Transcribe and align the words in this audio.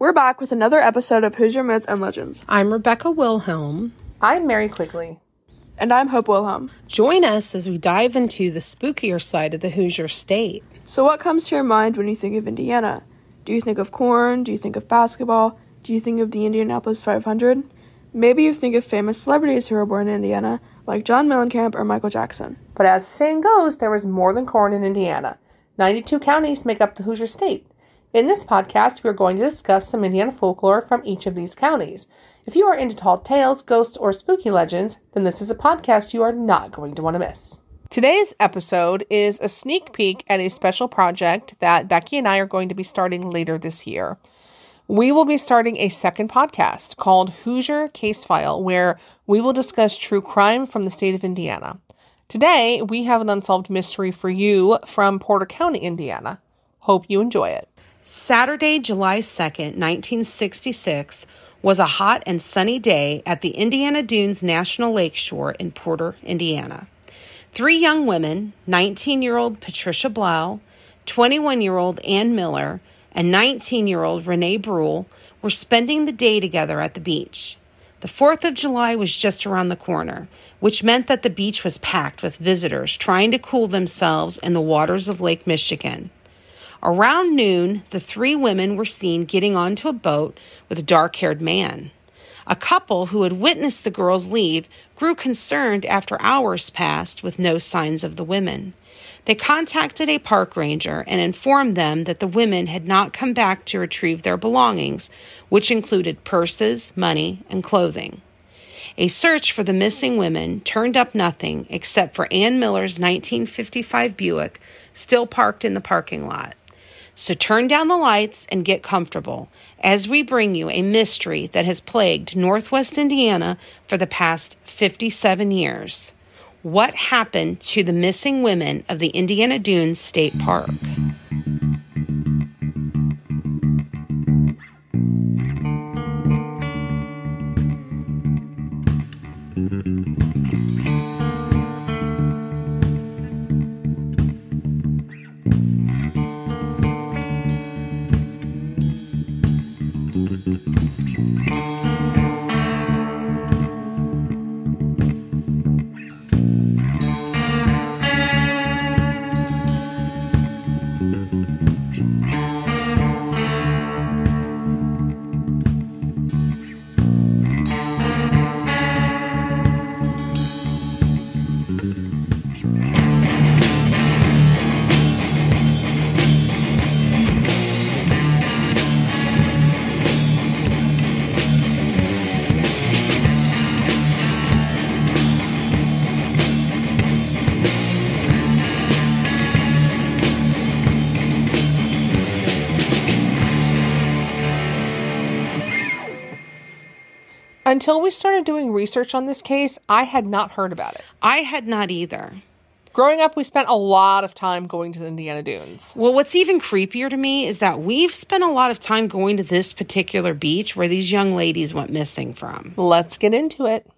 We're 0.00 0.14
back 0.14 0.40
with 0.40 0.50
another 0.50 0.80
episode 0.80 1.24
of 1.24 1.34
Hoosier 1.34 1.62
Myths 1.62 1.84
and 1.84 2.00
Legends. 2.00 2.42
I'm 2.48 2.72
Rebecca 2.72 3.10
Wilhelm. 3.10 3.92
I'm 4.18 4.46
Mary 4.46 4.66
Quigley. 4.66 5.20
And 5.76 5.92
I'm 5.92 6.08
Hope 6.08 6.26
Wilhelm. 6.26 6.70
Join 6.86 7.22
us 7.22 7.54
as 7.54 7.68
we 7.68 7.76
dive 7.76 8.16
into 8.16 8.50
the 8.50 8.60
spookier 8.60 9.20
side 9.20 9.52
of 9.52 9.60
the 9.60 9.68
Hoosier 9.68 10.08
state. 10.08 10.64
So, 10.86 11.04
what 11.04 11.20
comes 11.20 11.48
to 11.48 11.54
your 11.54 11.64
mind 11.64 11.98
when 11.98 12.08
you 12.08 12.16
think 12.16 12.34
of 12.38 12.48
Indiana? 12.48 13.04
Do 13.44 13.52
you 13.52 13.60
think 13.60 13.76
of 13.76 13.92
corn? 13.92 14.42
Do 14.42 14.52
you 14.52 14.56
think 14.56 14.74
of 14.74 14.88
basketball? 14.88 15.60
Do 15.82 15.92
you 15.92 16.00
think 16.00 16.22
of 16.22 16.30
the 16.30 16.46
Indianapolis 16.46 17.04
500? 17.04 17.62
Maybe 18.14 18.42
you 18.42 18.54
think 18.54 18.74
of 18.76 18.86
famous 18.86 19.20
celebrities 19.20 19.68
who 19.68 19.74
were 19.74 19.84
born 19.84 20.08
in 20.08 20.14
Indiana, 20.14 20.62
like 20.86 21.04
John 21.04 21.28
Mellencamp 21.28 21.74
or 21.74 21.84
Michael 21.84 22.08
Jackson. 22.08 22.56
But 22.74 22.86
as 22.86 23.04
the 23.04 23.10
saying 23.10 23.42
goes, 23.42 23.76
there 23.76 23.94
is 23.94 24.06
more 24.06 24.32
than 24.32 24.46
corn 24.46 24.72
in 24.72 24.82
Indiana. 24.82 25.38
92 25.76 26.20
counties 26.20 26.64
make 26.64 26.80
up 26.80 26.94
the 26.94 27.02
Hoosier 27.02 27.26
State. 27.26 27.66
In 28.12 28.26
this 28.26 28.44
podcast, 28.44 29.04
we 29.04 29.10
are 29.10 29.12
going 29.12 29.36
to 29.36 29.44
discuss 29.44 29.88
some 29.88 30.02
Indiana 30.02 30.32
folklore 30.32 30.82
from 30.82 31.00
each 31.04 31.26
of 31.26 31.36
these 31.36 31.54
counties. 31.54 32.08
If 32.44 32.56
you 32.56 32.66
are 32.66 32.74
into 32.74 32.96
tall 32.96 33.18
tales, 33.18 33.62
ghosts, 33.62 33.96
or 33.96 34.12
spooky 34.12 34.50
legends, 34.50 34.98
then 35.12 35.22
this 35.22 35.40
is 35.40 35.48
a 35.48 35.54
podcast 35.54 36.12
you 36.12 36.20
are 36.22 36.32
not 36.32 36.72
going 36.72 36.96
to 36.96 37.02
want 37.02 37.14
to 37.14 37.20
miss. 37.20 37.60
Today's 37.88 38.34
episode 38.40 39.06
is 39.10 39.38
a 39.40 39.48
sneak 39.48 39.92
peek 39.92 40.24
at 40.26 40.40
a 40.40 40.48
special 40.48 40.88
project 40.88 41.54
that 41.60 41.86
Becky 41.86 42.18
and 42.18 42.26
I 42.26 42.38
are 42.38 42.46
going 42.46 42.68
to 42.68 42.74
be 42.74 42.82
starting 42.82 43.30
later 43.30 43.56
this 43.58 43.86
year. 43.86 44.18
We 44.88 45.12
will 45.12 45.24
be 45.24 45.36
starting 45.36 45.76
a 45.76 45.88
second 45.88 46.30
podcast 46.30 46.96
called 46.96 47.30
Hoosier 47.44 47.90
Case 47.90 48.24
File, 48.24 48.60
where 48.60 48.98
we 49.28 49.40
will 49.40 49.52
discuss 49.52 49.96
true 49.96 50.20
crime 50.20 50.66
from 50.66 50.82
the 50.82 50.90
state 50.90 51.14
of 51.14 51.22
Indiana. 51.22 51.78
Today, 52.26 52.82
we 52.82 53.04
have 53.04 53.20
an 53.20 53.30
unsolved 53.30 53.70
mystery 53.70 54.10
for 54.10 54.30
you 54.30 54.78
from 54.84 55.20
Porter 55.20 55.46
County, 55.46 55.78
Indiana. 55.78 56.40
Hope 56.80 57.04
you 57.06 57.20
enjoy 57.20 57.50
it. 57.50 57.68
Saturday, 58.12 58.80
July 58.80 59.20
2nd, 59.20 59.78
1966, 59.78 61.26
was 61.62 61.78
a 61.78 61.86
hot 61.86 62.24
and 62.26 62.42
sunny 62.42 62.80
day 62.80 63.22
at 63.24 63.40
the 63.40 63.50
Indiana 63.50 64.02
Dunes 64.02 64.42
National 64.42 64.92
Lakeshore 64.92 65.52
in 65.60 65.70
Porter, 65.70 66.16
Indiana. 66.24 66.88
Three 67.52 67.76
young 67.76 68.06
women 68.06 68.52
19 68.66 69.22
year 69.22 69.36
old 69.36 69.60
Patricia 69.60 70.08
Blough, 70.08 70.58
21 71.06 71.60
year 71.60 71.76
old 71.76 72.00
Ann 72.00 72.34
Miller, 72.34 72.80
and 73.12 73.30
19 73.30 73.86
year 73.86 74.02
old 74.02 74.26
Renee 74.26 74.56
Bruhl, 74.56 75.06
were 75.40 75.48
spending 75.48 76.04
the 76.04 76.10
day 76.10 76.40
together 76.40 76.80
at 76.80 76.94
the 76.94 77.00
beach. 77.00 77.58
The 78.00 78.08
4th 78.08 78.42
of 78.42 78.54
July 78.54 78.96
was 78.96 79.16
just 79.16 79.46
around 79.46 79.68
the 79.68 79.76
corner, 79.76 80.26
which 80.58 80.82
meant 80.82 81.06
that 81.06 81.22
the 81.22 81.30
beach 81.30 81.62
was 81.62 81.78
packed 81.78 82.24
with 82.24 82.38
visitors 82.38 82.96
trying 82.96 83.30
to 83.30 83.38
cool 83.38 83.68
themselves 83.68 84.36
in 84.36 84.52
the 84.52 84.60
waters 84.60 85.08
of 85.08 85.20
Lake 85.20 85.46
Michigan. 85.46 86.10
Around 86.82 87.36
noon, 87.36 87.82
the 87.90 88.00
three 88.00 88.34
women 88.34 88.74
were 88.74 88.86
seen 88.86 89.26
getting 89.26 89.54
onto 89.54 89.88
a 89.88 89.92
boat 89.92 90.40
with 90.68 90.78
a 90.78 90.82
dark 90.82 91.16
haired 91.16 91.42
man. 91.42 91.90
A 92.46 92.56
couple 92.56 93.06
who 93.06 93.22
had 93.24 93.34
witnessed 93.34 93.84
the 93.84 93.90
girls 93.90 94.28
leave 94.28 94.66
grew 94.96 95.14
concerned 95.14 95.84
after 95.84 96.20
hours 96.22 96.70
passed 96.70 97.22
with 97.22 97.38
no 97.38 97.58
signs 97.58 98.02
of 98.02 98.16
the 98.16 98.24
women. 98.24 98.72
They 99.26 99.34
contacted 99.34 100.08
a 100.08 100.18
park 100.18 100.56
ranger 100.56 101.04
and 101.06 101.20
informed 101.20 101.76
them 101.76 102.04
that 102.04 102.18
the 102.18 102.26
women 102.26 102.66
had 102.66 102.86
not 102.86 103.12
come 103.12 103.34
back 103.34 103.66
to 103.66 103.78
retrieve 103.78 104.22
their 104.22 104.38
belongings, 104.38 105.10
which 105.50 105.70
included 105.70 106.24
purses, 106.24 106.92
money, 106.96 107.44
and 107.50 107.62
clothing. 107.62 108.22
A 108.96 109.08
search 109.08 109.52
for 109.52 109.62
the 109.62 109.74
missing 109.74 110.16
women 110.16 110.60
turned 110.60 110.96
up 110.96 111.14
nothing 111.14 111.66
except 111.68 112.14
for 112.14 112.26
Ann 112.32 112.58
Miller's 112.58 112.98
1955 112.98 114.16
Buick, 114.16 114.60
still 114.94 115.26
parked 115.26 115.64
in 115.64 115.74
the 115.74 115.80
parking 115.80 116.26
lot. 116.26 116.54
So 117.14 117.34
turn 117.34 117.68
down 117.68 117.88
the 117.88 117.96
lights 117.96 118.46
and 118.50 118.64
get 118.64 118.82
comfortable 118.82 119.48
as 119.82 120.08
we 120.08 120.22
bring 120.22 120.54
you 120.54 120.70
a 120.70 120.82
mystery 120.82 121.48
that 121.48 121.64
has 121.64 121.80
plagued 121.80 122.36
Northwest 122.36 122.98
Indiana 122.98 123.58
for 123.86 123.96
the 123.96 124.06
past 124.06 124.56
57 124.64 125.50
years. 125.50 126.12
What 126.62 126.94
happened 126.94 127.60
to 127.60 127.82
the 127.82 127.92
missing 127.92 128.42
women 128.42 128.84
of 128.88 128.98
the 128.98 129.08
Indiana 129.08 129.58
Dunes 129.58 130.00
State 130.00 130.38
Park? 130.38 130.70
Until 197.80 198.02
we 198.02 198.10
started 198.10 198.44
doing 198.44 198.72
research 198.72 199.14
on 199.14 199.24
this 199.24 199.40
case, 199.40 199.78
I 199.88 200.02
had 200.02 200.26
not 200.26 200.50
heard 200.50 200.70
about 200.70 200.96
it. 200.96 201.02
I 201.22 201.38
had 201.38 201.66
not 201.66 201.90
either. 201.90 202.34
Growing 202.92 203.22
up, 203.22 203.38
we 203.38 203.42
spent 203.42 203.70
a 203.70 203.74
lot 203.74 204.22
of 204.22 204.34
time 204.34 204.66
going 204.66 204.92
to 204.92 204.98
the 204.98 205.06
Indiana 205.06 205.42
Dunes. 205.42 205.90
Well, 205.96 206.12
what's 206.12 206.36
even 206.36 206.60
creepier 206.60 207.08
to 207.08 207.16
me 207.16 207.46
is 207.46 207.58
that 207.60 207.80
we've 207.80 208.14
spent 208.14 208.44
a 208.44 208.52
lot 208.52 208.70
of 208.70 208.80
time 208.80 209.08
going 209.08 209.38
to 209.38 209.42
this 209.42 209.72
particular 209.72 210.34
beach 210.34 210.76
where 210.76 210.88
these 210.88 211.10
young 211.10 211.34
ladies 211.34 211.72
went 211.72 211.88
missing 211.88 212.34
from. 212.34 212.74
Let's 212.76 213.16
get 213.16 213.32
into 213.32 213.64
it. 213.64 213.90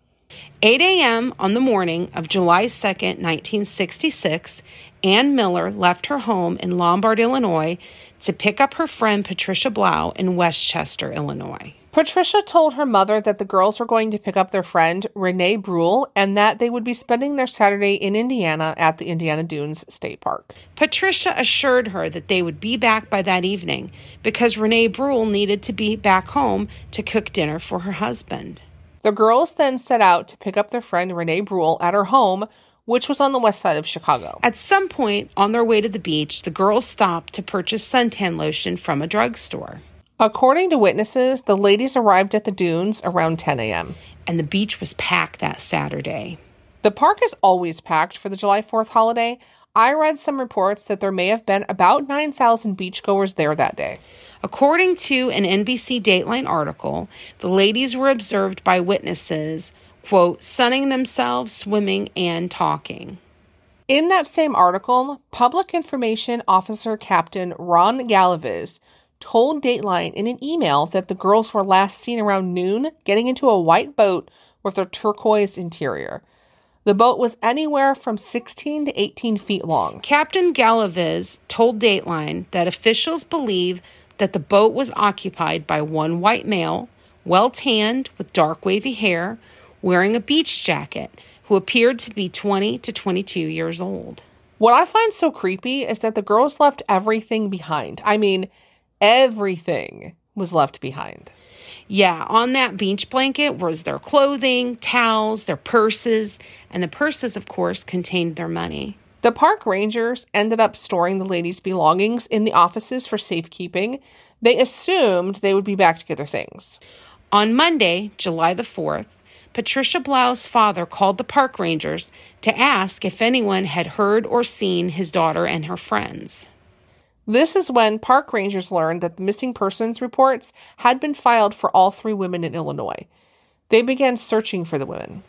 8 0.62 0.81
a.m. 0.81 1.34
on 1.41 1.54
the 1.54 1.60
morning 1.60 2.09
of 2.15 2.28
July 2.28 2.66
2nd, 2.66 3.19
1966, 3.19 4.62
Ann 5.03 5.34
Miller 5.34 5.72
left 5.72 6.06
her 6.06 6.21
home 6.21 6.56
in 6.59 6.78
Lombard, 6.78 7.19
Illinois 7.19 7.78
to 8.21 8.32
pick 8.32 8.60
up 8.60 8.75
her 8.75 8.87
friend 8.87 9.25
Patricia 9.25 9.71
Blough 9.71 10.12
in 10.15 10.37
Westchester, 10.37 11.12
Illinois. 11.12 11.75
Patricia 11.92 12.41
told 12.41 12.72
her 12.72 12.86
mother 12.86 13.20
that 13.20 13.38
the 13.38 13.44
girls 13.44 13.78
were 13.78 13.84
going 13.84 14.10
to 14.10 14.19
pick 14.19 14.34
up 14.34 14.50
their 14.50 14.62
friend, 14.62 15.06
Renee 15.14 15.56
Bruhl, 15.56 16.10
and 16.16 16.38
that 16.38 16.58
they 16.58 16.70
would 16.70 16.84
be 16.84 16.94
spending 16.94 17.36
their 17.36 17.47
Saturday 17.47 17.97
in 17.97 18.16
Indiana 18.16 18.72
at 18.78 18.97
the 18.97 19.08
Indiana 19.08 19.42
Dunes 19.42 19.84
State 19.88 20.22
Park. 20.22 20.54
Patricia 20.75 21.34
assured 21.36 21.88
her 21.88 22.08
that 22.08 22.28
they 22.28 22.41
would 22.41 22.60
be 22.60 22.78
back 22.78 23.10
by 23.10 23.20
that 23.20 23.44
evening 23.44 23.92
because 24.22 24.56
Renee 24.56 24.86
Bruhl 24.86 25.26
needed 25.26 25.62
to 25.64 25.75
be 25.75 25.94
back 25.94 26.28
home 26.28 26.66
to 26.92 27.03
cook 27.03 27.30
dinner 27.30 27.58
for 27.58 27.80
her 27.80 27.92
husband. 27.92 28.62
The 29.03 29.12
girls 29.12 29.54
then 29.54 29.78
set 29.78 30.00
out 30.00 30.28
to 30.28 30.38
pick 30.38 30.56
up 30.56 30.70
their 30.70 30.80
friend 30.80 31.14
Renee 31.14 31.41
Bruhl 31.41 31.76
at 31.82 31.92
her 31.92 32.04
home, 32.04 32.48
which 32.86 33.06
was 33.06 33.20
on 33.20 33.32
the 33.32 33.38
west 33.38 33.60
side 33.60 33.76
of 33.76 33.86
Chicago. 33.86 34.41
At 34.42 34.56
some 34.56 34.88
point 34.88 35.30
on 35.36 35.53
their 35.53 35.64
way 35.64 35.82
to 35.82 35.91
the 35.91 35.98
beach, 35.98 36.41
the 36.41 36.50
girls 36.50 36.86
stopped 36.86 37.34
to 37.34 37.42
purchase 37.42 37.86
suntan 37.86 38.38
lotion 38.38 38.78
from 38.78 39.03
a 39.03 39.06
drugstore. 39.06 39.82
According 40.22 40.71
to 40.71 40.78
witnesses, 40.78 41.43
the 41.43 41.56
ladies 41.56 41.97
arrived 41.97 42.36
at 42.36 42.45
the 42.45 42.53
dunes 42.53 43.03
around 43.03 43.41
10 43.41 43.59
a.m. 43.59 43.97
And 44.24 44.39
the 44.39 44.45
beach 44.45 44.78
was 44.78 44.95
packed 44.95 45.41
that 45.41 45.60
Saturday. 45.60 46.39
The 46.83 46.92
park 46.92 47.19
is 47.24 47.34
always 47.42 47.80
packed 47.80 48.16
for 48.16 48.28
the 48.28 48.36
July 48.36 48.60
4th 48.60 48.91
holiday. 48.91 49.41
I 49.74 49.92
read 49.95 50.21
some 50.21 50.39
reports 50.39 50.84
that 50.84 51.01
there 51.01 51.10
may 51.10 51.27
have 51.27 51.45
been 51.45 51.65
about 51.69 52.07
9,000 52.07 52.78
beachgoers 52.78 53.34
there 53.34 53.57
that 53.57 53.74
day. 53.74 53.98
According 54.45 54.95
to 54.97 55.30
an 55.30 55.42
NBC 55.42 56.01
Dateline 56.01 56.48
article, 56.48 57.09
the 57.41 57.48
ladies 57.48 57.97
were 57.97 58.09
observed 58.09 58.63
by 58.63 58.78
witnesses, 58.78 59.72
quote, 60.07 60.41
sunning 60.41 60.89
themselves, 60.89 61.51
swimming, 61.51 62.10
and 62.15 62.48
talking. 62.48 63.18
In 63.89 64.07
that 64.07 64.28
same 64.28 64.54
article, 64.54 65.21
Public 65.33 65.75
Information 65.75 66.45
Officer 66.47 66.97
Captain 66.97 67.54
Ron 67.59 68.07
Galaviz 68.07 68.78
told 69.22 69.63
Dateline 69.63 70.13
in 70.15 70.27
an 70.27 70.42
email 70.42 70.84
that 70.86 71.07
the 71.07 71.15
girls 71.15 71.54
were 71.54 71.63
last 71.63 71.98
seen 71.98 72.19
around 72.19 72.53
noon 72.53 72.91
getting 73.04 73.28
into 73.28 73.48
a 73.48 73.60
white 73.60 73.95
boat 73.95 74.28
with 74.65 74.77
a 74.77 74.84
turquoise 74.84 75.57
interior. 75.57 76.22
The 76.83 76.92
boat 76.92 77.21
was 77.21 77.36
anywhere 77.41 77.95
from 77.95 78.19
16 78.19 78.86
to 78.86 79.01
18 79.01 79.36
feet 79.36 79.65
long. 79.65 80.01
Captain 80.01 80.53
Galaviz 80.53 81.39
told 81.47 81.78
Dateline 81.78 82.47
that 82.51 82.66
officials 82.66 83.22
believe 83.22 83.80
that 84.19 84.33
the 84.33 84.41
boat 84.41 84.72
was 84.72 84.91
occupied 84.97 85.68
by 85.68 85.80
one 85.80 86.21
white 86.21 86.47
male, 86.47 86.89
well 87.25 87.48
tanned 87.48 88.10
with 88.18 88.33
dark 88.33 88.65
wavy 88.65 88.95
hair, 88.95 89.39
wearing 89.80 90.16
a 90.16 90.21
beach 90.21 90.65
jacket, 90.65 91.13
who 91.45 91.54
appeared 91.54 92.01
to 92.01 92.10
be 92.10 92.28
20 92.28 92.78
to 92.78 92.92
22 92.92 93.39
years 93.39 93.80
old. 93.80 94.21
What 94.59 94.75
I 94.75 94.84
find 94.84 95.13
so 95.13 95.30
creepy 95.30 95.83
is 95.83 96.01
that 96.01 96.16
the 96.16 96.22
girls 96.22 96.59
left 96.59 96.83
everything 96.89 97.51
behind. 97.51 98.03
I 98.04 98.16
mean, 98.16 98.48
everything 99.03 100.15
was 100.34 100.54
left 100.54 100.81
behind. 100.81 101.31
Yeah, 101.89 102.25
on 102.28 102.54
that 102.54 102.78
beach 102.78 103.10
blanket 103.10 103.59
was 103.59 103.83
their 103.83 103.99
clothing, 103.99 104.77
towels, 104.77 105.45
their 105.45 105.57
purses, 105.57 106.39
and 106.71 106.83
the 106.83 106.89
purses, 106.89 107.37
of 107.37 107.47
course, 107.47 107.84
contained 107.84 108.37
their 108.37 108.49
money. 108.49 108.97
The 109.21 109.33
park 109.33 109.66
rangers 109.66 110.27
ended 110.33 110.60
up 110.60 110.75
storing 110.77 111.19
the 111.19 111.25
ladies' 111.25 111.60
belongings 111.60 112.27
in 112.28 112.45
the 112.45 112.53
offices 112.53 113.07
for 113.07 113.19
safekeeping. 113.19 114.01
They 114.41 114.59
assumed 114.59 115.37
they 115.37 115.54
would 115.54 115.65
be 115.65 115.75
back 115.75 115.99
to 115.99 116.07
get 116.07 116.16
their 116.16 116.27
things. 116.27 116.81
On 117.31 117.54
Monday, 117.54 118.13
July 118.16 118.54
the 118.54 118.63
4th, 118.63 119.07
Patricia 119.53 120.01
Blough's 120.01 120.47
father 120.47 120.87
called 120.87 121.19
the 121.19 121.25
park 121.25 121.59
rangers 121.59 122.10
to 122.41 122.59
ask 122.59 123.04
if 123.04 123.21
anyone 123.21 123.65
had 123.65 123.87
heard 123.99 124.25
or 124.27 124.43
seen 124.43 124.91
his 124.91 125.13
daughter 125.13 125.47
and 125.47 125.66
her 125.66 125.77
friends. 125.77 126.49
This 127.27 127.54
is 127.54 127.71
when 127.71 127.98
park 127.98 128.33
rangers 128.33 128.72
learned 128.72 129.01
that 129.01 129.16
the 129.16 129.22
missing 129.22 129.54
persons 129.54 130.01
reports 130.01 130.53
had 130.78 130.98
been 130.98 131.15
filed 131.15 131.54
for 131.54 131.71
all 131.71 131.91
three 131.91 132.13
women 132.13 132.42
in 132.42 132.54
Illinois. 132.54 133.07
They 133.69 133.83
began 133.83 134.16
searching 134.16 134.65
for 134.65 134.78
the 134.78 134.86
women. 134.86 135.22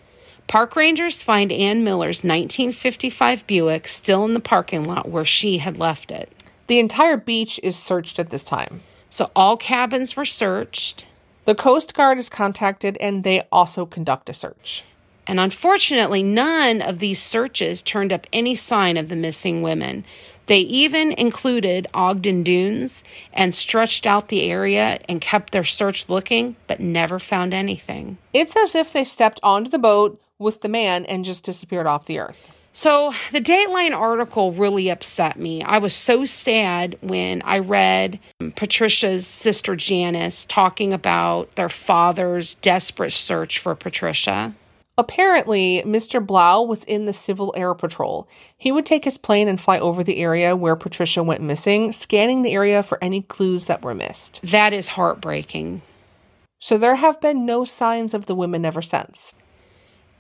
Park 0.48 0.76
rangers 0.76 1.24
find 1.24 1.52
Ann 1.52 1.84
Miller's 1.84 2.24
1955 2.24 3.48
Buick 3.48 3.88
still 3.88 4.26
in 4.26 4.34
the 4.34 4.40
parking 4.40 4.86
lot 4.86 5.10
where 5.10 5.24
she 5.24 5.60
had 5.60 5.78
left 5.78 6.12
it. 6.12 6.32
The 6.68 6.80
entire 6.80 7.18
beach 7.18 7.60
is 7.64 7.78
searched 7.78 8.20
at 8.20 8.30
this 8.30 8.44
time. 8.44 8.82
So 9.10 9.32
all 9.36 9.58
cabins 9.58 10.16
were 10.16 10.26
searched. 10.26 11.08
The 11.46 11.56
Coast 11.56 11.94
Guard 11.94 12.18
is 12.18 12.30
contacted 12.30 12.98
and 12.98 13.24
they 13.24 13.48
also 13.52 13.86
conduct 13.86 14.30
a 14.30 14.34
search. 14.34 14.84
And 15.26 15.40
unfortunately, 15.40 16.24
none 16.24 16.82
of 16.82 17.00
these 17.00 17.22
searches 17.22 17.82
turned 17.82 18.12
up 18.12 18.28
any 18.34 18.56
sign 18.56 18.98
of 18.98 19.08
the 19.10 19.16
missing 19.16 19.62
women. 19.62 20.04
They 20.48 20.60
even 20.60 21.14
included 21.14 21.88
Ogden 21.94 22.44
Dunes 22.44 23.04
and 23.32 23.54
stretched 23.54 24.06
out 24.06 24.28
the 24.28 24.50
area 24.50 25.00
and 25.08 25.22
kept 25.22 25.54
their 25.54 25.64
search 25.64 26.10
looking, 26.10 26.56
but 26.68 26.80
never 26.80 27.20
found 27.20 27.54
anything. 27.54 28.18
It's 28.34 28.56
as 28.56 28.76
if 28.76 28.92
they 28.92 29.04
stepped 29.04 29.40
onto 29.42 29.70
the 29.70 29.80
boat 29.80 30.22
with 30.40 30.62
the 30.62 30.70
man 30.70 31.06
and 31.06 31.24
just 31.24 31.44
disappeared 31.44 31.88
off 31.88 32.06
the 32.06 32.20
earth. 32.20 32.50
So, 32.76 33.14
the 33.32 33.40
Dateline 33.40 33.96
article 33.96 34.52
really 34.52 34.90
upset 34.90 35.38
me. 35.38 35.62
I 35.62 35.78
was 35.78 35.94
so 35.94 36.26
sad 36.26 36.98
when 37.02 37.44
I 37.44 37.60
read 37.60 38.20
Patricia's 38.56 39.28
sister 39.28 39.76
Janice 39.76 40.44
talking 40.46 40.92
about 40.92 41.52
their 41.52 41.70
father's 41.70 42.56
desperate 42.56 43.14
search 43.14 43.60
for 43.60 43.76
Patricia. 43.76 44.56
Apparently, 44.98 45.82
Mr. 45.86 46.24
Blough 46.26 46.62
was 46.62 46.84
in 46.84 47.06
the 47.06 47.14
Civil 47.14 47.54
Air 47.58 47.74
Patrol. 47.74 48.28
He 48.56 48.72
would 48.72 48.86
take 48.86 49.06
his 49.06 49.18
plane 49.18 49.48
and 49.48 49.60
fly 49.60 49.80
over 49.80 50.04
the 50.04 50.18
area 50.18 50.56
where 50.56 50.76
Patricia 50.76 51.24
went 51.24 51.42
missing, 51.42 51.92
scanning 51.92 52.44
the 52.44 52.54
area 52.54 52.84
for 52.84 53.04
any 53.04 53.24
clues 53.24 53.66
that 53.66 53.82
were 53.82 53.96
missed. 53.96 54.40
That 54.44 54.72
is 54.72 54.90
heartbreaking. 54.90 55.82
So, 56.60 56.78
there 56.78 56.96
have 56.96 57.20
been 57.20 57.46
no 57.46 57.66
signs 57.66 58.14
of 58.14 58.28
the 58.28 58.36
women 58.36 58.66
ever 58.66 58.82
since. 58.82 59.34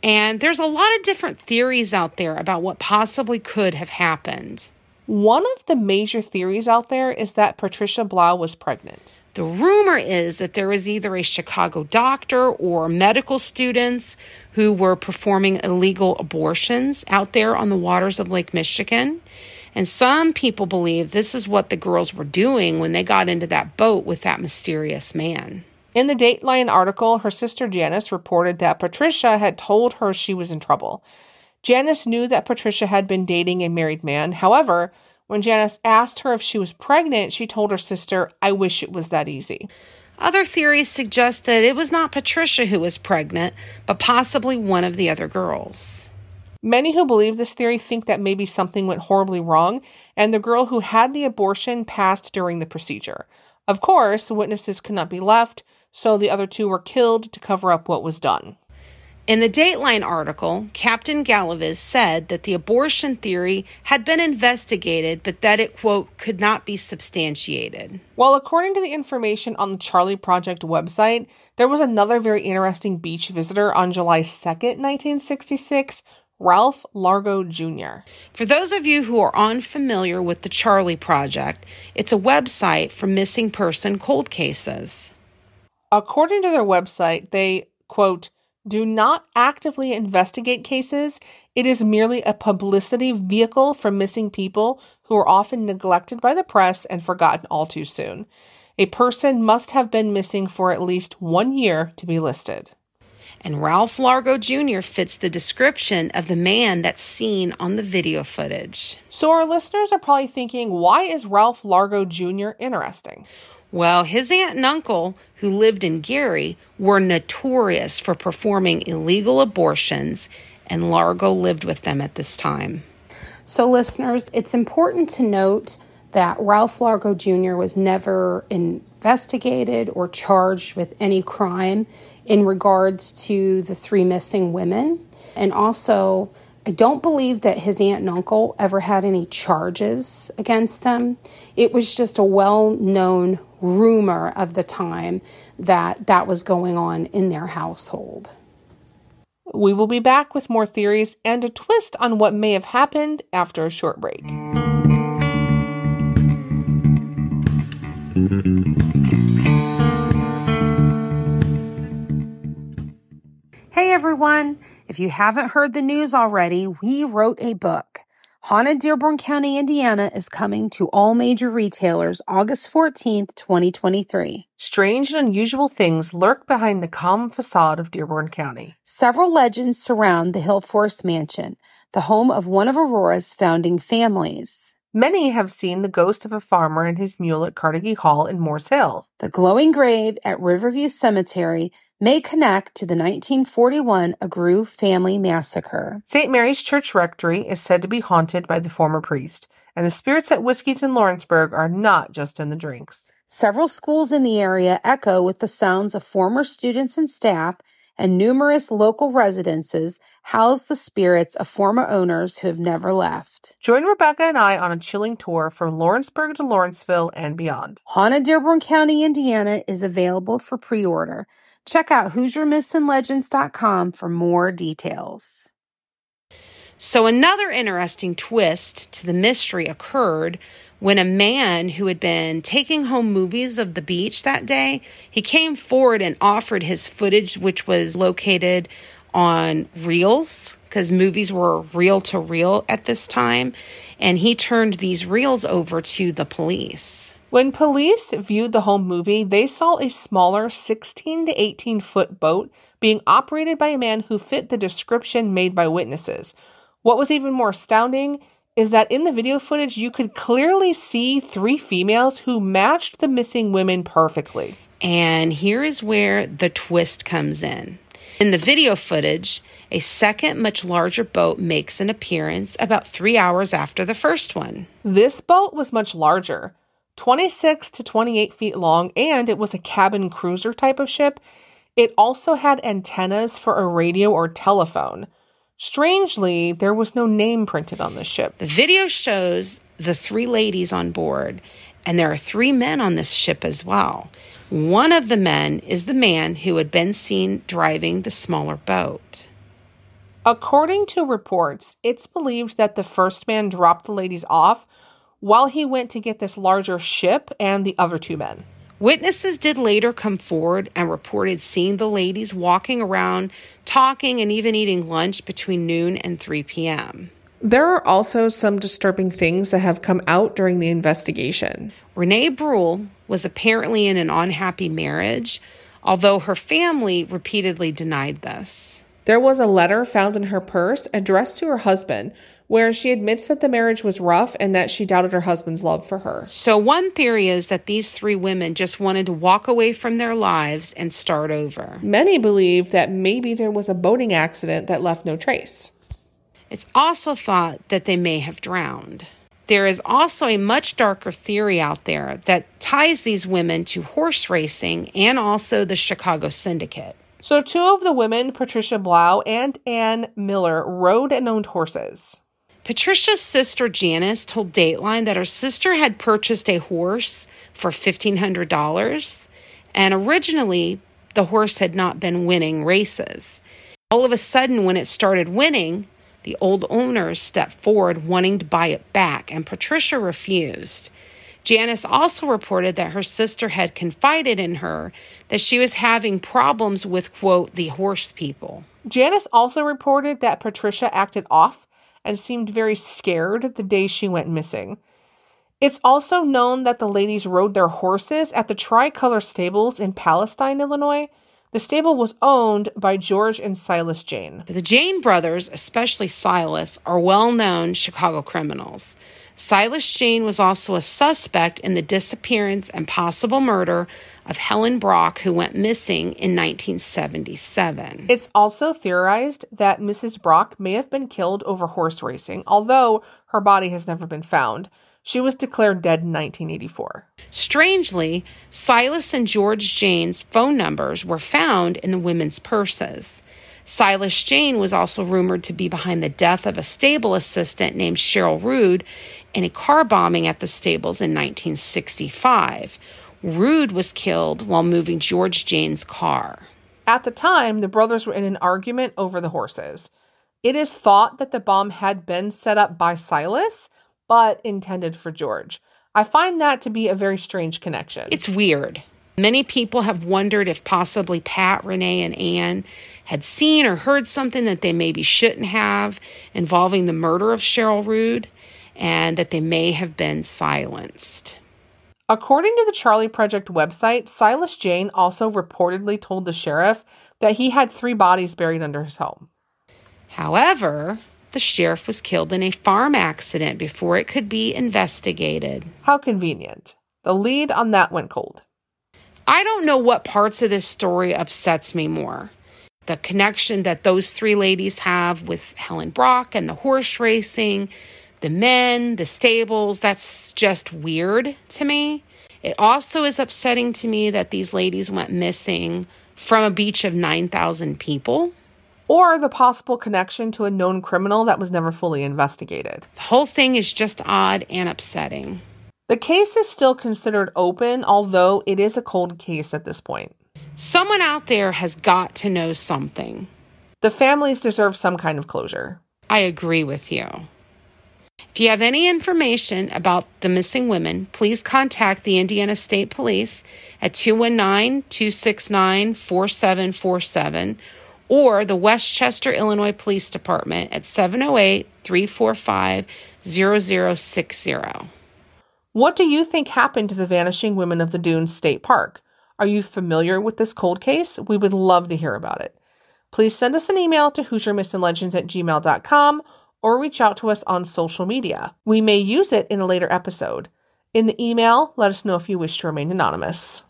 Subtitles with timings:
[0.02, 4.68] And there's a lot of different theories out there about what possibly could have happened.
[5.06, 9.20] One of the major theories out there is that Patricia Blough was pregnant.
[9.34, 14.16] The rumor is that there was either a Chicago doctor or medical students
[14.54, 19.22] who were performing illegal abortions out there on the waters of Lake Michigan.
[19.76, 23.48] And some people believe this is what the girls were doing when they got into
[23.48, 25.64] that boat with that mysterious man.
[25.96, 30.52] In the Dateline article, her sister Janice reported that Patricia had told her she was
[30.52, 31.04] in trouble.
[31.62, 34.34] Janice knew that Patricia had been dating a married man.
[34.34, 34.92] However,
[35.28, 38.92] when Janice asked her if she was pregnant, she told her sister, I wish it
[38.92, 39.70] was that easy.
[40.24, 43.54] Other theories suggest that it was not Patricia who was pregnant,
[43.86, 46.10] but possibly one of the other girls.
[46.62, 49.82] Many who believe this theory think that maybe something went horribly wrong,
[50.16, 53.26] and the girl who had the abortion passed during the procedure.
[53.68, 57.70] Of course, witnesses could not be left, so the other two were killed to cover
[57.70, 58.56] up what was done.
[59.26, 65.40] In the Dateline article, Captain Galaviz said that the abortion theory had been investigated, but
[65.40, 68.02] that it, quote, could not be substantiated.
[68.18, 72.98] Well, according to the information on the Charley Project website, there was another very interesting
[72.98, 76.04] beach visitor on July 2nd, 1966,
[76.40, 78.04] Ralph Largo Jr.
[78.34, 81.66] For those of you who are unfamiliar with the Charley Project,
[81.96, 85.14] it's a website for missing person cold cases.
[85.94, 88.30] According to their website, they, quote,
[88.68, 91.20] do not actively investigate cases.
[91.56, 96.44] It is merely a publicity vehicle for missing people who are often neglected by the
[96.44, 98.26] press and forgotten all too soon.
[98.78, 102.72] A person must have been missing for at least one year to be listed.
[103.42, 104.80] And Ralph Largo Jr.
[104.80, 108.98] fits the description of the man that's seen on the video footage.
[109.10, 112.52] So, our listeners are probably thinking, why is Ralph Largo Jr.
[112.58, 113.28] interesting?
[113.74, 120.30] Well, his aunt and uncle, who lived in Gary, were notorious for performing illegal abortions,
[120.68, 122.84] and Largo lived with them at this time.
[123.46, 125.78] So, listeners, it's important to note
[126.12, 127.56] that Ralph Largo Jr.
[127.56, 131.88] was never investigated or charged with any crime
[132.28, 135.04] in regards to the three missing women.
[135.36, 136.30] And also,
[136.66, 141.18] I don't believe that his aunt and uncle ever had any charges against them.
[141.58, 145.22] It was just a well known rumor of the time
[145.60, 148.32] that that was going on in their household.
[149.54, 153.24] We will be back with more theories and a twist on what may have happened
[153.34, 154.24] after a short break.
[163.72, 164.60] Hey everyone!
[164.88, 168.02] If you haven't heard the news already, we wrote a book.
[168.42, 174.50] Haunted Dearborn County, Indiana is coming to all major retailers August 14th, 2023.
[174.58, 178.76] Strange and unusual things lurk behind the calm facade of Dearborn County.
[178.84, 181.56] Several legends surround the Hill Forest Mansion,
[181.94, 184.76] the home of one of Aurora's founding families.
[184.94, 188.40] Many have seen the ghost of a farmer and his mule at Carnegie Hall in
[188.40, 189.08] Moores Hill.
[189.20, 191.72] The glowing grave at Riverview Cemetery
[192.04, 196.02] may connect to the 1941 Agrue family massacre.
[196.04, 196.30] St.
[196.30, 200.30] Mary's Church Rectory is said to be haunted by the former priest, and the spirits
[200.30, 203.10] at Whiskey's in Lawrenceburg are not just in the drinks.
[203.26, 207.62] Several schools in the area echo with the sounds of former students and staff
[207.98, 213.56] and numerous local residences house the spirits of former owners who have never left.
[213.60, 217.80] Join Rebecca and I on a chilling tour from Lawrenceburg to Lawrenceville and beyond.
[217.86, 221.28] Haunted Dearborn County, Indiana is available for pre order.
[221.66, 225.54] Check out HoosierMythsAndLegends.com for more details.
[226.78, 230.38] So, another interesting twist to the mystery occurred
[230.84, 235.22] when a man who had been taking home movies of the beach that day, he
[235.22, 238.68] came forward and offered his footage which was located
[239.14, 243.54] on reels because movies were reel to reel at this time
[243.98, 247.16] and he turned these reels over to the police.
[247.30, 252.52] When police viewed the home movie, they saw a smaller 16 to 18 foot boat
[252.82, 256.36] being operated by a man who fit the description made by witnesses.
[256.82, 258.20] What was even more astounding
[258.56, 263.08] is that in the video footage, you could clearly see three females who matched the
[263.08, 264.56] missing women perfectly.
[264.82, 267.80] And here is where the twist comes in.
[268.20, 269.42] In the video footage,
[269.72, 274.68] a second, much larger boat makes an appearance about three hours after the first one.
[274.84, 276.54] This boat was much larger,
[276.98, 281.20] 26 to 28 feet long, and it was a cabin cruiser type of ship.
[281.76, 285.08] It also had antennas for a radio or telephone.
[285.58, 288.38] Strangely, there was no name printed on the ship.
[288.38, 291.42] The video shows the three ladies on board,
[291.86, 294.10] and there are three men on this ship as well.
[294.50, 299.28] One of the men is the man who had been seen driving the smaller boat.
[300.26, 304.66] According to reports, it's believed that the first man dropped the ladies off
[305.20, 308.46] while he went to get this larger ship and the other two men.
[308.84, 313.32] Witnesses did later come forward and reported seeing the ladies walking around,
[313.64, 317.10] talking, and even eating lunch between noon and 3 p.m.
[317.42, 321.72] There are also some disturbing things that have come out during the investigation.
[321.96, 325.42] Renee Bruhl was apparently in an unhappy marriage,
[325.82, 328.84] although her family repeatedly denied this.
[329.06, 332.12] There was a letter found in her purse addressed to her husband
[332.48, 335.88] where she admits that the marriage was rough and that she doubted her husband's love
[335.88, 336.24] for her.
[336.28, 340.16] So, one theory is that these three women just wanted to walk away from their
[340.16, 341.80] lives and start over.
[341.82, 345.72] Many believe that maybe there was a boating accident that left no trace.
[346.50, 349.08] It's also thought that they may have drowned.
[349.48, 354.30] There is also a much darker theory out there that ties these women to horse
[354.30, 356.96] racing and also the Chicago Syndicate.
[357.22, 362.20] So, two of the women, Patricia Blough and Ann Miller, rode and owned horses.
[362.64, 369.28] Patricia's sister Janice told Dateline that her sister had purchased a horse for $1,500,
[369.76, 370.80] and originally
[371.14, 373.44] the horse had not been winning races.
[373.92, 375.88] All of a sudden, when it started winning,
[376.24, 380.90] the old owners stepped forward wanting to buy it back, and Patricia refused.
[381.44, 384.94] Janice also reported that her sister had confided in her
[385.28, 388.64] that she was having problems with, quote, the horse people.
[388.88, 391.68] Janice also reported that Patricia acted off
[392.06, 394.78] and seemed very scared the day she went missing.
[395.62, 400.60] It's also known that the ladies rode their horses at the Tricolor Stables in Palatine,
[400.60, 401.08] Illinois.
[401.52, 404.44] The stable was owned by George and Silas Jayne.
[404.48, 408.98] The Jayne brothers, especially Silas, are well known Chicago criminals.
[409.36, 413.88] Silas Jayne was also a suspect in the disappearance and possible murder
[414.26, 418.06] of Helen Brach, who went missing in 1977.
[418.10, 420.22] It's also theorized that Mrs.
[420.22, 424.70] Brach may have been killed over horse racing, although her body has never been found.
[425.02, 427.06] She was declared dead in 1984.
[427.30, 433.24] Strangely, Silas and George Jayne's phone numbers were found in the women's purses.
[433.66, 437.98] Silas Jayne was also rumored to be behind the death of a stable assistant named
[437.98, 438.84] Cheryl Rude
[439.34, 442.78] in a car bombing at the stables in 1965.
[443.22, 446.40] Rude was killed while moving George Jayne's car.
[446.86, 449.90] At the time, the brothers were in an argument over the horses.
[450.44, 453.70] It is thought that the bomb had been set up by Silas,
[454.10, 455.62] but intended for George.
[455.96, 458.10] I find that to be a very strange connection.
[458.12, 458.84] It's weird.
[459.18, 462.64] Many people have wondered if possibly Pat, Renee, and Anne
[463.06, 466.00] had seen or heard something that they maybe shouldn't have
[466.34, 468.28] involving the murder of Cheryl Rude
[468.76, 471.40] and that they may have been silenced.
[472.10, 476.84] According to the Charley Project website, Silas Jayne also reportedly told the sheriff
[477.20, 479.30] that he had three bodies buried under his home.
[480.10, 481.00] However,
[481.32, 485.66] the sheriff was killed in a farm accident before it could be investigated.
[485.82, 486.76] How convenient.
[487.04, 488.42] The lead on that went cold.
[489.26, 492.30] I don't know what parts of this story upsets me more.
[492.86, 497.70] The connection that those three ladies have with Helen Brach and the horse racing,
[498.24, 502.04] the men, the stables, that's just weird to me.
[502.42, 506.94] It also is upsetting to me that these ladies went missing from a beach of
[506.94, 508.32] 9,000 people.
[508.88, 512.86] Or the possible connection to a known criminal that was never fully investigated.
[512.96, 515.42] The whole thing is just odd and upsetting.
[515.90, 520.16] The case is still considered open, although it is a cold case at this point.
[520.56, 523.28] Someone out there has got to know something.
[523.82, 525.82] The families deserve some kind of closure.
[526.10, 527.08] I agree with you.
[528.34, 533.44] If you have any information about the missing women, please contact the Indiana State Police
[533.80, 537.60] at 219 269 4747
[538.10, 542.88] or the Westchester, Illinois Police Department at 708 345
[543.24, 544.56] 0060.
[545.74, 549.00] What do you think happened to the vanishing women of the Dunes State Park?
[549.38, 551.20] Are you familiar with this cold case?
[551.20, 552.58] We would love to hear about it.
[553.12, 556.24] Please send us an email to HoosierMythsAndLegends at gmail.com
[556.64, 558.56] or reach out to us on social media.
[558.66, 560.50] We may use it in a later episode.
[560.94, 563.62] In the email, let us know if you wish to remain anonymous.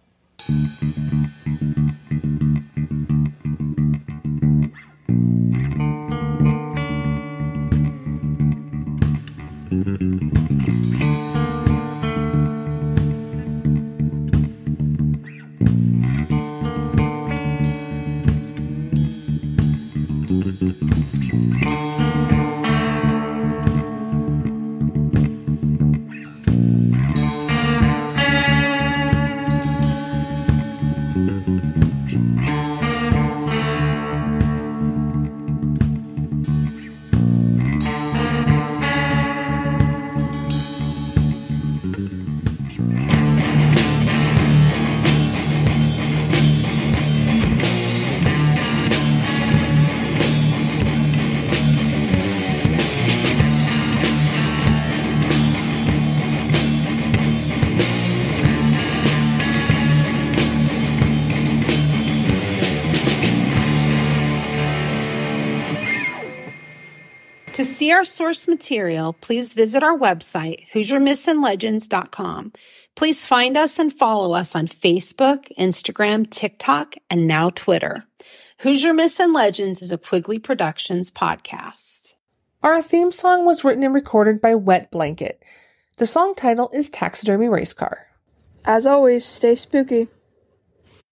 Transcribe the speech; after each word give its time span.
See 67.83 67.91
our 67.91 68.05
source 68.05 68.47
material, 68.47 69.11
please 69.11 69.53
visit 69.53 69.83
our 69.83 69.97
website, 69.97 70.69
HoosierMythsAndLegends.com. 70.73 72.53
Please 72.95 73.25
find 73.25 73.57
us 73.57 73.77
and 73.77 73.91
follow 73.91 74.31
us 74.31 74.55
on 74.55 74.67
Facebook, 74.67 75.51
Instagram, 75.57 76.29
TikTok, 76.29 76.95
and 77.09 77.27
now 77.27 77.49
Twitter. 77.49 78.05
Hoosier 78.59 78.93
Myths 78.93 79.19
and 79.19 79.33
Legends 79.33 79.81
is 79.81 79.91
a 79.91 79.97
Quigley 79.97 80.39
Productions 80.39 81.11
podcast. 81.11 82.13
Our 82.61 82.81
theme 82.81 83.11
song 83.11 83.45
was 83.45 83.65
written 83.65 83.83
and 83.83 83.93
recorded 83.93 84.39
by 84.39 84.55
Wet 84.55 84.89
Blanket. 84.89 85.43
The 85.97 86.05
song 86.05 86.35
title 86.35 86.69
is 86.73 86.89
Taxidermy 86.89 87.49
Race 87.49 87.73
Car. 87.73 88.07
As 88.63 88.85
always, 88.85 89.25
stay 89.25 89.55
spooky. 89.55 90.07